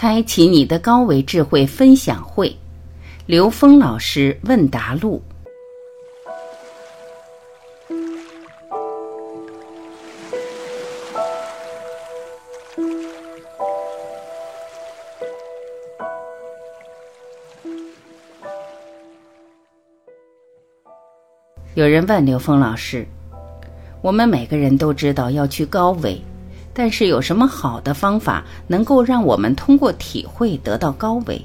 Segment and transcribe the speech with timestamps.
[0.00, 2.56] 开启你的高维智慧分享会，
[3.26, 5.20] 刘峰老师问答录。
[21.74, 23.04] 有人问刘峰老师
[24.00, 26.22] ：“我们每个人都知道要去高维。”
[26.78, 31.42] 但是有什么好的方法能够让我们通过体会得到高维？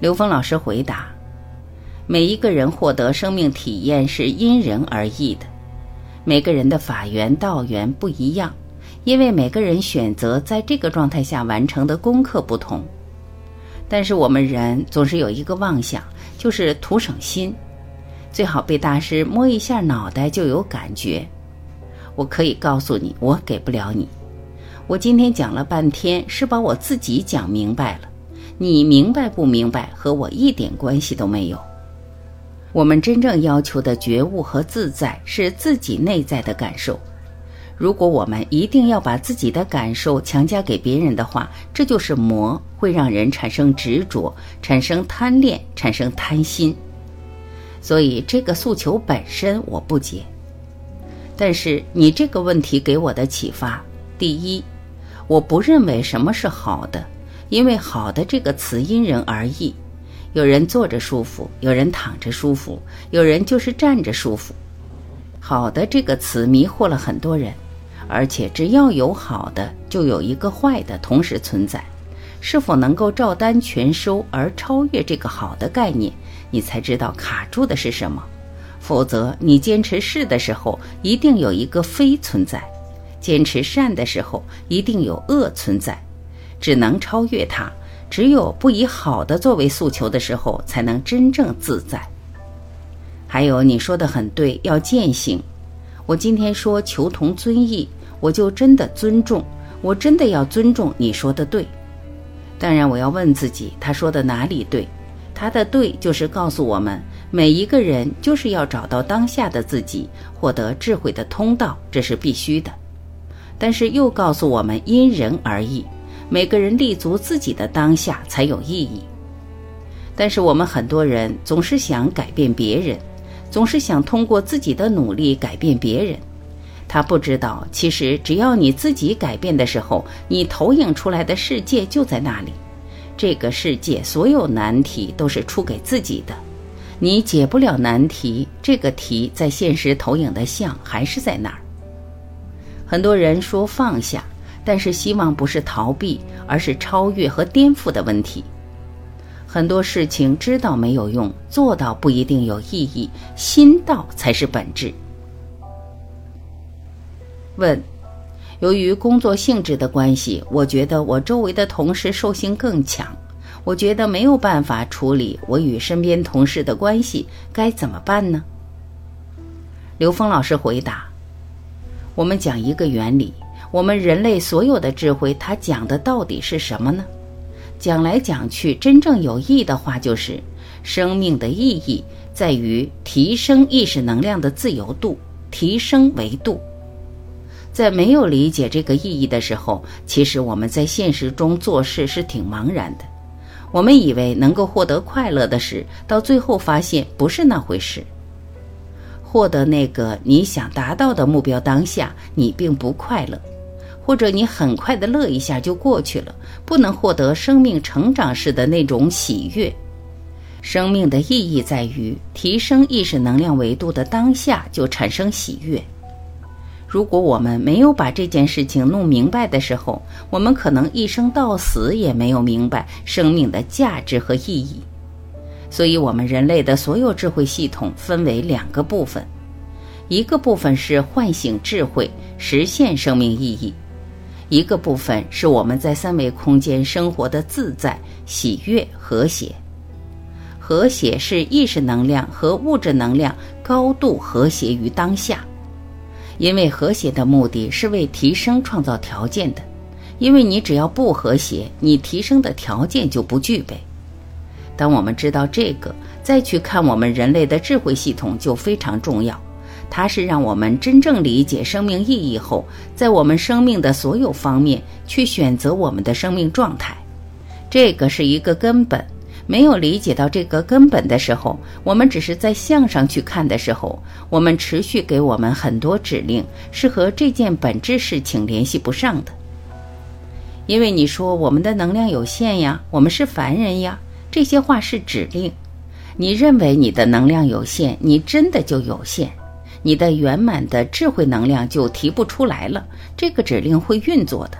[0.00, 1.08] 刘峰老师回答：
[2.06, 5.44] 每一个人获得生命体验是因人而异的，
[6.24, 8.50] 每个人的法缘道缘不一样，
[9.04, 12.82] 因为每个人选择在这个状态下完成的功课不同。
[13.86, 16.02] 但是我们人总是有一个妄想，
[16.38, 17.54] 就是图省心，
[18.32, 21.28] 最好被大师摸一下脑袋就有感觉。
[22.18, 24.08] 我可以告诉你，我给不了你。
[24.88, 28.08] 我今天讲了半天，是把我自己讲明白了。
[28.58, 31.56] 你明白不明白，和我一点关系都没有。
[32.72, 36.98] 我们真正要求的觉悟和自在，是自己内在的感受。
[37.76, 46.74] 如果我们一定要把自己的感受强加给别人的话，这就是魔，会让人产生执着，产生贪恋，产生贪心。
[47.80, 50.24] 所以，这个诉求本身我不解。
[51.38, 53.80] 但是你这个问题给我的启发，
[54.18, 54.62] 第一，
[55.28, 57.06] 我不认为什么是好的，
[57.48, 59.72] 因为“好的”这个词因人而异，
[60.32, 64.52] 有人坐着舒服，有人躺着舒服，有人就是站着舒服。
[65.38, 67.54] 好的这个词迷惑了很多人，
[68.08, 71.82] 而且只要有好的，就有一个坏的同时存在，
[72.40, 76.12] 是否能够照单全收而超越这个好的概念，
[76.50, 78.20] 你才知道卡住的是什么。
[78.80, 82.58] 否则，你坚持是的时候，一定有一个非存在；
[83.20, 85.98] 坚持善的时候，一定有恶存在。
[86.60, 87.70] 只能超越它，
[88.10, 92.00] 只有不以好的作为诉求的时候，才能真正自在。
[93.26, 95.40] 还有，你说的很对，要践行。
[96.06, 97.88] 我今天说求同尊异，
[98.20, 99.44] 我就真的尊重，
[99.82, 101.66] 我真的要尊重你说的对。
[102.58, 104.88] 当然，我要问自己，他说的哪里对？
[105.34, 107.00] 他的对，就是告诉我们。
[107.30, 112.70] 每一个人就是要找到当下的自己，获得智慧的通道，这是必须的。
[113.58, 115.84] 但是又告诉我们因人而异，
[116.30, 119.02] 每个人立足自己的当下才有意义。
[120.16, 122.98] 但是我们很多人总是想改变别人，
[123.50, 126.18] 总是想通过自己的努力改变别人。
[126.88, 132.52] 他不知道，其实只要你自己改变的时候，你投影出来的世界就在那里。
[133.18, 136.34] 这个世界所有难题都是出给自己的。
[137.00, 141.58] 你解不了难题，这个题在现实投影的像还是在那儿。
[142.84, 144.24] 很多人说放下，
[144.64, 148.42] 但是希望不是逃避，而是超越和颠覆的问题。
[149.46, 154.92] 很多事情知道没有用，做到不一定有意义，心到才是本质。
[157.56, 157.80] 问：
[158.60, 163.06] 由于工作性质的关系，我觉得我周围的同事兽性更强。
[163.68, 168.42] 我觉得没有办法处理我与身边同事的关系，该怎么办呢？
[169.98, 171.06] 刘峰老师回答
[172.16, 173.30] ：“我们讲一个原理，
[173.70, 177.04] 我们人类所有的智慧，它讲的到底是什么呢？
[177.78, 180.42] 讲来讲去，真正有意义的话，就是
[180.82, 182.02] 生命的意义
[182.32, 185.18] 在于提升意识能量的自由度，
[185.50, 186.58] 提升维度。
[187.70, 193.04] 在没有理解这个意义的时候，其实我们在现实中做事是挺茫然的。”
[193.70, 198.02] 我们以为能够获得快乐的事，到最后发现不是那回事。
[199.22, 203.38] 获得那个你想达到的目标当下，你并不快乐，
[204.02, 206.34] 或者你很快的乐一下就过去了，
[206.64, 209.70] 不能获得生命成长时的那种喜悦。
[210.62, 215.82] 生命的意义在于提升意识能量维度的当下就产生喜悦。
[216.88, 220.00] 如果我们没有把这件事情弄明白的时候，
[220.30, 224.80] 我们可能一生到死也没有明白生命的价值和意义。
[225.68, 229.22] 所以，我们人类的所有智慧系统分为两个部分：
[230.08, 233.70] 一个部分是唤醒智慧、实现生命意义；
[234.48, 239.54] 一个部分是我们在三维空间生活的自在、喜悦、和谐。
[240.58, 245.44] 和谐是意识能量和物质能量高度和谐于当下。
[246.38, 249.62] 因为和谐的目的是为提升创造条件的，
[250.18, 253.76] 因为你只要不和谐，你提升的条件就不具备。
[254.76, 259.38] 当我们知道这个，再去看我们人类的智慧系统就非常重要。
[259.90, 262.64] 它是让我们真正理解生命意义后，
[262.94, 266.96] 在我们生命的所有方面去选择我们的生命状态。
[267.70, 269.04] 这个是一个根本。
[269.50, 279.32] 没有理解到这个根本的时候，我们只是在向上去看的时候，我们持续给我们很多指令，是和这件本质事情联系不上的。
[280.66, 283.98] 因为你说我们的能量有限呀，我们是凡人呀，
[284.30, 285.50] 这些话是指令。
[286.18, 289.30] 你认为你的能量有限，你真的就有限，
[289.82, 292.86] 你的圆满的智慧能量就提不出来了，
[293.16, 294.58] 这个指令会运作的。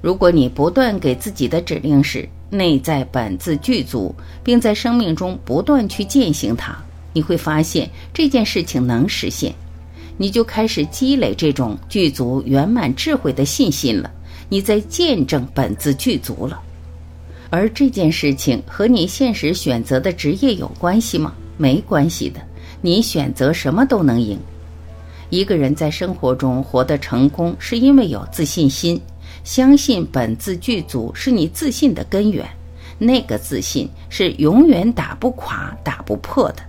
[0.00, 2.28] 如果你不断给自己的指令是。
[2.52, 4.14] 内在本自具足，
[4.44, 6.76] 并在生命中不断去践行它，
[7.14, 9.54] 你会发现这件事情能实现，
[10.18, 14.10] 你就开始积累这种具足圆满智慧的信心了。
[14.50, 16.60] 你在见证本自具足了，
[17.48, 21.32] 而这件事情和你现实选择的职业有关系吗？
[21.56, 22.40] 没关系的，
[22.82, 24.38] 你选择什么都能赢。
[25.30, 29.00] 一个人在生活中活得成功，是因为有自信心。
[29.44, 32.48] 相信本自具足是你自信的根源，
[32.98, 36.62] 那个自信是永远打不垮、打不破的。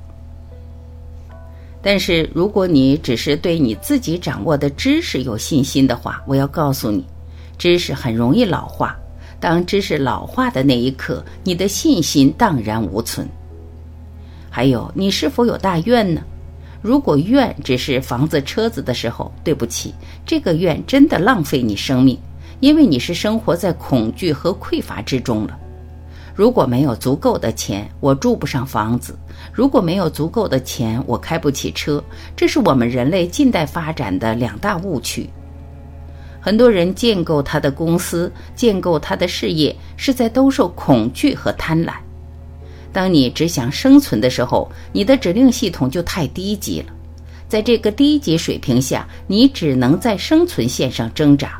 [1.81, 7.05] 但是，如果你只是对你自己掌握的知识有信心的话，我要告诉你，
[7.57, 8.97] 知识很容易老化。
[9.39, 13.27] 当知识老化的那一刻，你的信心荡然无存。
[14.49, 16.21] 还有，你是否有大愿呢？
[16.81, 19.93] 如果愿只是房子、车子的时候，对不起，
[20.25, 22.17] 这个愿真的浪费你生命。
[22.63, 25.59] 因为你是生活在恐惧和匮乏之中了。
[26.33, 29.11] 如果没有足够的钱，我住不上房子；
[29.51, 32.01] 如果没有足够的钱，我开不起车。
[32.37, 35.29] 这是我们人类近代发展的两大误区。
[36.39, 41.91] 很多人建构他的公司、建构他的事业，是在兜售恐惧和贪婪。
[42.93, 46.93] 当你只想生存的时候，你的指令系统就太低级了。
[47.49, 51.59] 在这个低级水平下，你只能在生存线上挣扎。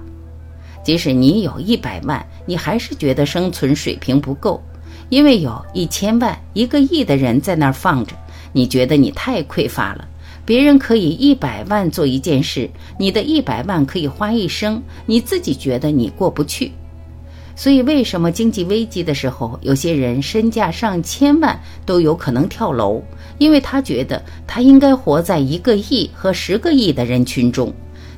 [0.83, 4.62] 即使你有一百万，你还是觉得生存水平不够，
[5.09, 8.13] 因为有一千万、一个亿的人在那儿放着，
[8.51, 10.07] 你觉得你太匮乏了。
[10.45, 12.69] 别人可以一百万做一件事，
[13.00, 16.71] 你的一百万可以花一生，你自己觉得你过不去。
[17.56, 23.01] 所以，为什么经济危机的时候，有些人身价上千万都有可能跳楼？
[23.38, 27.71] 因为他觉得他应该活在一个亿和十个亿的人群中。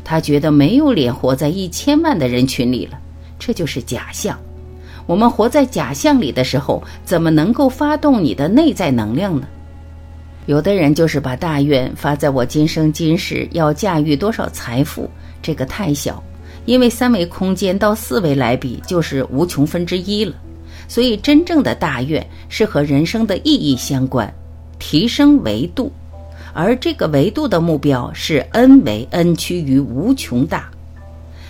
[0.05, 2.97] 他觉得没有脸活在一千万的人群里了，
[3.37, 4.39] 这就是假象。
[5.07, 9.47] 我们活在假象里的时候，怎么能够发动你的内在能量呢？
[10.45, 15.09] 有的人就是把大愿发在我今生今世要驾驭多少财富，
[15.41, 16.23] 这个太小，
[16.65, 20.35] 因为三维空间到四维来比就是无穷分之一了。
[20.87, 24.31] 所以真正的大愿是和人生的意义相关，
[24.77, 25.91] 提升维度。
[26.55, 30.71] 而这个维度的目标是 n 为 n 趋于无穷大。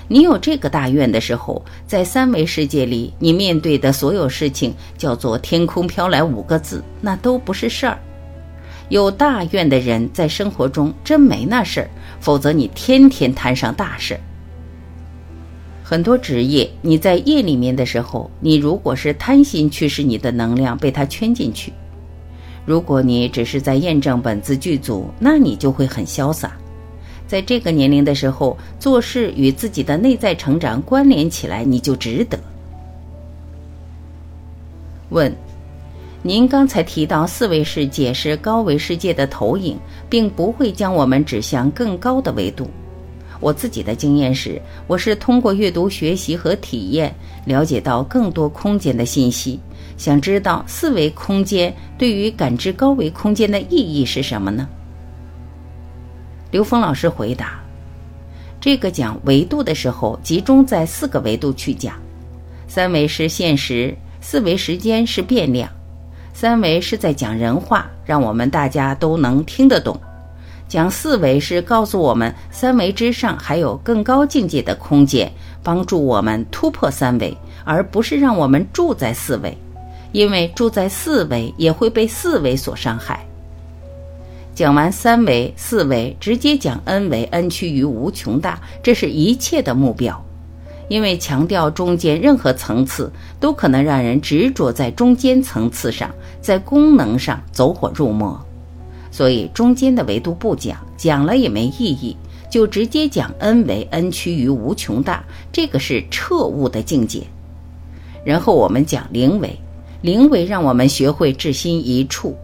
[0.07, 7.99] 你有这个大愿的时候，在三维世界里，你面对的所有事情叫做“天空飘来五个字”，那都不是事儿。
[8.89, 14.19] 有大愿的人在生活中真没那事儿，否则你天天摊上大事。
[15.83, 21.71] 很多职业，你在业里面的时候，你如果是贪心驱使你的能量被它圈进去。
[22.65, 26.57] 如果你只是在验证本自具足，那你就会很潇洒。
[27.27, 32.39] 在这个年龄的时候，做事与自己的内在成长关联起来，你就值得。
[35.09, 35.31] 问：
[36.23, 39.77] 您刚才提到四维世界是高维世界的投影，
[40.09, 42.67] 并不会将我们指向更高的维度。
[43.39, 47.13] 我自己的经验是，我是通过阅读、学习和体验，
[47.45, 49.59] 了解到更多空间的信息。
[49.97, 54.67] 想知道四维空间对于感知高维空间的意义是什么呢？
[56.51, 57.59] 刘峰老师回答：
[58.59, 61.95] 这个讲维度的时候，集中在四个维度去讲。
[62.67, 65.69] 三维是现实，四维时间是变量。
[66.33, 69.97] 三维是在讲人话，让我们大家都能听得懂。
[70.67, 75.31] 讲四维是告诉我们，三维之上还有更高境界的空间，
[75.63, 79.57] 帮助我们突破三维，而不是让我们住在四维。
[80.15, 83.19] 因为住在四维也会被四维所伤害。
[84.53, 90.25] 讲完三维、四维，直接讲 n 维，n 趋于无穷大，这是一切的目标。
[90.87, 98.39] 因为强调中间任何层次都可能让人执着在中间层次上，在功能上走火入魔，
[99.11, 102.15] 所以中间的维度不讲，讲了也没意义，
[102.49, 107.21] 就直接讲 n 维，n 趋于无穷大，这个是彻悟的境界。
[108.23, 109.59] 然后我们讲零维。
[110.05, 112.37] 灵为让我们学会至心一处，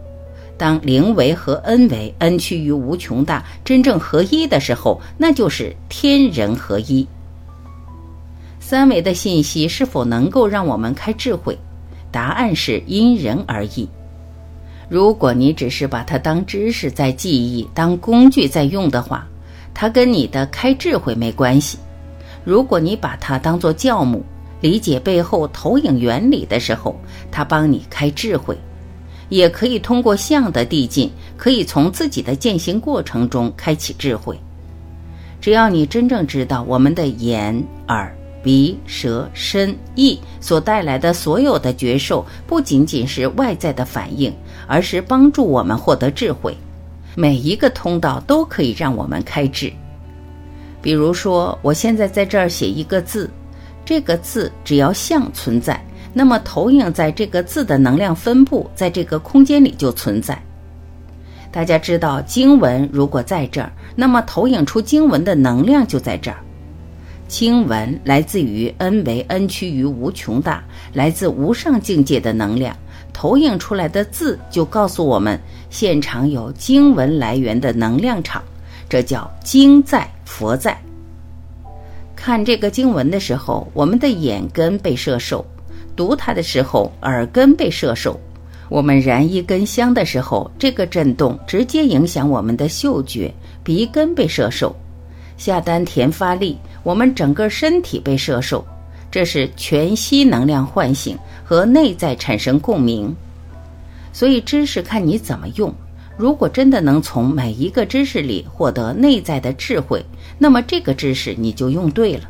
[0.58, 7.06] 当零为和 n 为 n 趋于无穷大真正合一的时候，那就是天人合一。
[8.58, 11.56] 三维的信息是否能够让我们开智慧？
[12.10, 13.88] 答案是因人而异。
[14.88, 19.24] 如果你只是把它当知识在记忆、当工具在用的话，
[19.72, 21.78] 它跟你的开智慧没关系。
[22.42, 24.20] 如果你把它当做教母，
[24.62, 26.96] 理解背后投影原理的时候，
[27.30, 28.56] 它帮你开智慧。
[29.28, 34.38] 也可以通过相的递进，可以从自己的践行过程中开启智慧。
[35.42, 38.10] 只要你真正知道我们的眼、耳。
[38.44, 44.34] 鼻、舌、身、意所带来的所有的觉受，不仅仅是外在的反应，
[44.66, 46.52] 而是帮助我们获得智慧。
[47.14, 49.72] 每一个通道都可以让我们开智。
[50.80, 53.30] 比如说，我现在在这儿写一个字，
[53.84, 60.40] 这个字只要像存在，那么投影在这个字的能量分布，在这个空间里就存在。
[61.50, 66.38] 大家知道，经文如果在这儿，那么投影出经文的能量就在这儿。
[67.28, 70.62] 经文来自于 n 为 n 趋于无穷大，
[70.92, 72.76] 来自无上境界的能量，
[73.12, 78.42] 投影出来的字就告诉我们，现场有经文来源的能量场，
[78.88, 80.78] 这叫经在佛在。
[82.22, 85.44] 看这个经文的时候，我们的眼根被摄受；
[85.96, 88.16] 读它的时候，耳根被摄受；
[88.68, 94.72] 我们燃一根香的时候，这个震动直接影响我们的嗅觉，鼻根被摄受。
[95.36, 98.64] 下丹田发力，我们整个身体被摄受，
[99.10, 103.12] 这是全息能量唤醒和内在产生共鸣。
[104.12, 105.74] 所以知识看你怎么用。
[106.16, 110.04] 如果真的能从每一个知识里获得内在的智慧，
[110.38, 112.28] 那么这个知识你就用对了。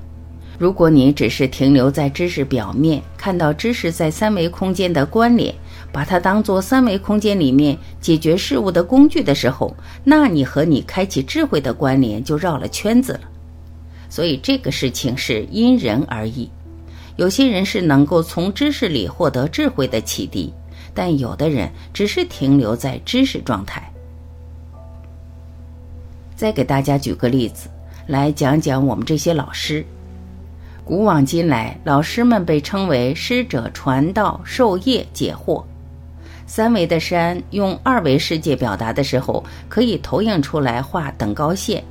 [0.59, 5.55] 如果你只是停留在知识表面，看到知识在三维空间的关联。
[5.93, 13.21] 把它当做三维空间里面解决事物的工具的时候，那你和你开启智慧的关联就绕了圈子了。
[14.09, 16.49] 所以这个事情是因人而异。
[17.17, 20.51] 有些人是能够从知识里获得智慧的启迪，
[20.95, 23.83] 但有的人只是停留在知识状态。
[26.35, 27.69] 再给大家举个例子，
[28.07, 29.85] 来讲讲我们这些老师。
[30.85, 35.63] 古往今来，老师们被称为师者，传道授业解惑。
[36.45, 41.83] 三维的山用二维世界表达的时候，可以投影出来画等高线。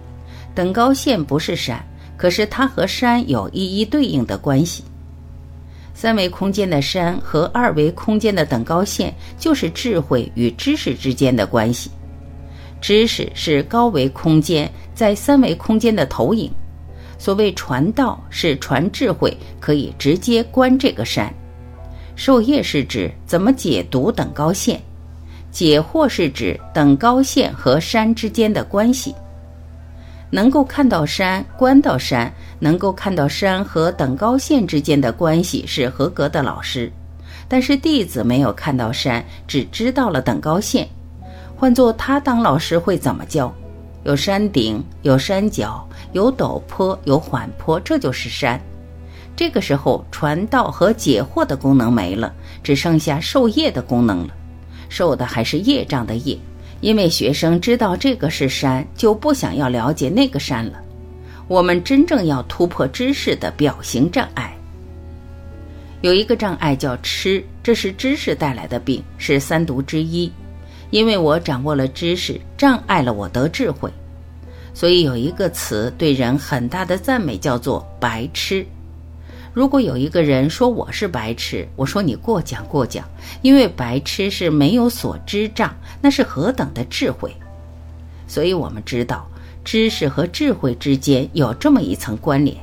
[0.53, 1.81] 等高线不是山，
[2.17, 4.83] 可是它和山有一一对应的关系。
[5.93, 11.91] 三维空间的山和二维空间的等高线，就是智慧与知识之间的关系。
[12.79, 16.51] 知识是高维空间在三维空间的投影。
[17.19, 21.31] 所谓传道是传智慧，可以直接观这个山。
[22.15, 24.81] 授业是指怎么解读等高线，
[25.51, 29.13] 解惑是指等高线和山之间的关系。
[30.31, 36.91] 能够看到山，观到山，能够看到山和等高线之间的关系是合格的老师。
[37.47, 40.87] 但是弟子没有看到山，只知道了等高线。
[41.55, 43.53] 换做他当老师会怎么教？
[44.03, 48.59] 有山顶，有山脚，有陡坡，有缓坡，这就是山。
[49.35, 52.33] 这个时候，传道和解惑的功能没了，
[52.63, 54.33] 只剩下授业的功能了。
[54.89, 56.37] 受的还是业障的业，
[56.81, 60.81] 因为学生知道这个是山，就不想要了解那个山了。
[61.47, 64.55] 我们真正要突破知识的表型障碍。
[66.01, 70.31] 有一个障碍叫痴，这是知识带来的病，是三毒之一。
[70.89, 73.89] 因为我掌握了知识，障碍了我得智慧，
[74.73, 78.65] 所以有一个词对人很大的赞美，叫做白痴。
[79.53, 83.05] 如果有一个人说我是白痴，我说你过奖过奖，
[83.41, 87.35] 因为白痴是没有所知障，那是何等的智慧。
[88.27, 89.29] 所以我们知道，
[89.65, 92.55] 知识和智慧之间有这么一层关联。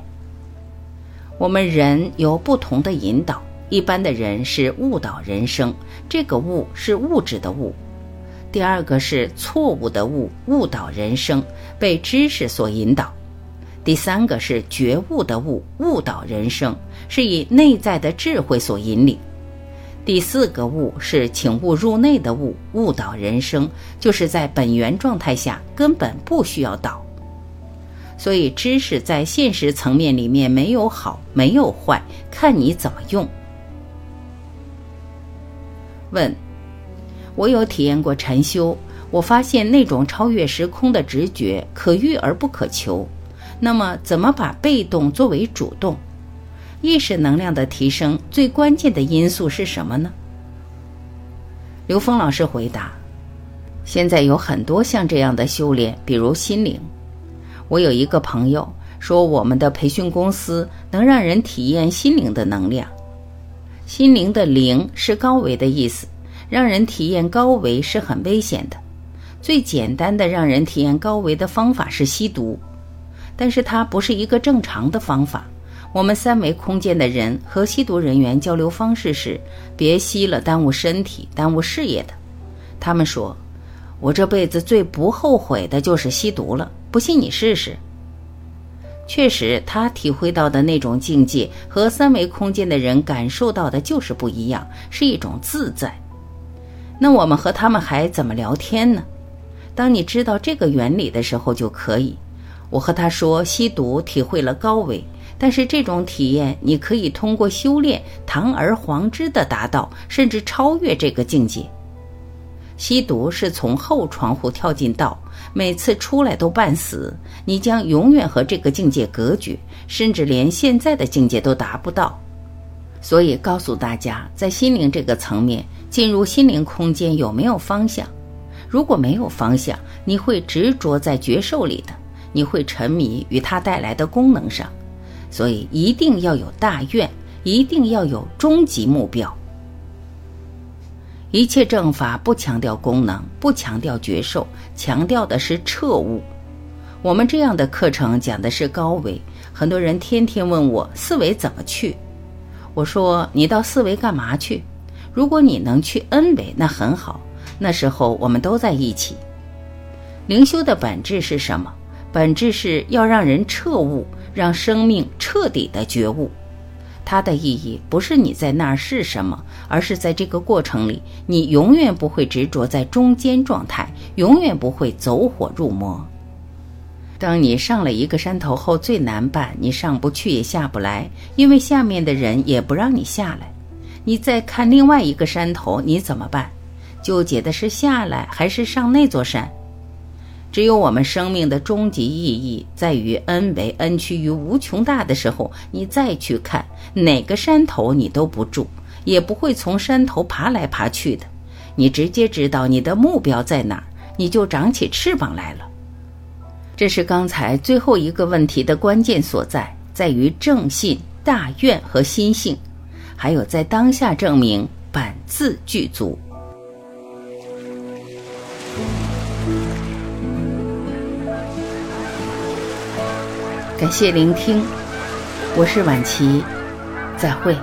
[1.36, 5.74] 我们人有不同的引导，一般的人是误导人生，
[6.08, 7.70] 这个误是物质的误；
[8.50, 11.44] 第二个是错误的误，误导人生，
[11.78, 13.12] 被知识所引导。
[13.84, 16.76] 第三个是觉悟的悟，悟导人生，
[17.08, 19.16] 是以内在的智慧所引领；
[20.04, 23.68] 第四个悟是请悟入内的悟，悟导人生，
[23.98, 27.02] 就是在本源状态下根本不需要导。
[28.18, 33.26] 所以知识在现实层面里面没有好，没有坏，看你怎么用。
[36.10, 36.34] 问：
[37.36, 38.76] 我有体验过禅修，
[39.10, 43.08] 我发现那种超越时空的直觉可遇而不可求。
[43.60, 45.96] 那么，怎么把被动作为主动？
[46.80, 50.12] 意识能量的提升最关键的因素是什么呢？
[51.88, 52.92] 刘峰老师回答：
[53.84, 56.78] 现在有很多像这样的修炼，比如心灵。
[57.68, 62.88] 我有一个朋友说，我们的培训公司能让人体验心灵的能量。
[63.86, 66.06] 心灵的灵是高维的意思，
[66.48, 68.76] 让人体验高维是很危险的。
[69.40, 72.58] 最简单的让人体验高维的方法是吸毒，
[73.38, 75.46] 但是它不是一个正常的方法。
[75.94, 79.40] 我们三维空间的人和吸毒人员交流方式是：
[79.74, 82.12] 别吸了，耽误身体，耽误事业的。
[82.78, 83.34] 他们说。
[84.00, 87.76] 我这辈子最不后悔的就是吸毒了，不信你试试。
[89.08, 95.92] 确实，他体会到的那种境界和三维空间的人感受到的就是不一样，是一种自在。
[97.00, 99.02] 那我们和他们还怎么聊天呢？
[99.74, 102.16] 当你知道这个原理的时候就可以。
[102.70, 105.02] 我和他说，吸毒体会了高维，
[105.38, 111.64] 但是这种体验你可以通过修炼堂而皇之的达到，甚至超越这个境界。
[112.76, 115.18] 吸毒是从后窗户跳进道，
[115.52, 117.12] 每次出来都半死，
[117.44, 119.58] 你将永远和这个境界隔绝，
[119.88, 122.16] 甚至连现在的境界都达不到。
[123.00, 128.06] 所以告诉大家，在心灵这个层面，进入心灵空间有没有方向？
[128.68, 131.92] 如果没有方向，你会执着在觉受里的，
[132.32, 134.68] 你会沉迷于它带来的功能上。
[135.30, 137.08] 所以一定要有大愿，
[137.42, 139.32] 一定要有终极目标。
[141.30, 146.22] 一切正法不强调功能，不强调觉受，强调的是彻悟。
[147.02, 149.20] 我们这样的课程讲的是高维，
[149.52, 151.94] 很多人天天问我四维怎么去。
[152.72, 154.62] 我说你到四维干嘛去？
[155.12, 157.20] 如果你能去 N 维，那很好。
[157.58, 159.14] 那时候我们都在一起。
[160.26, 161.72] 灵修的本质是什么？
[162.12, 166.30] 本质是要让人彻悟，让生命彻底的觉悟。
[167.04, 176.06] 它的意义不是你在那儿是什么，而是在这个过程里，你永远不会执着在中间状态，永远不会走火入魔。
[177.18, 183.52] 当你上了一个山头后，最难办，你上不去也下不来，因为下面的人也不让你下来。
[184.04, 186.50] 你再看另外一个山头，你怎么办？
[187.02, 189.50] 纠结的是下来还是上那座山？
[190.50, 198.66] 只有我们生命的终极意义在于 n 为 n 趋于无穷大的时候，你再去看哪个山头，你都不住，
[199.04, 201.26] 也不会从山头爬来爬去的。
[201.76, 203.84] 你直接知道你的目标在哪儿，
[204.16, 205.68] 你就长起翅膀来了。
[206.76, 212.56] 这是刚才最后一个问题的关键所在，在于正信、大愿和心性，
[213.14, 216.18] 还有在当下证明本自具足。
[223.78, 224.60] 感谢聆听，
[225.54, 226.42] 我是晚琪，
[227.16, 227.56] 再会。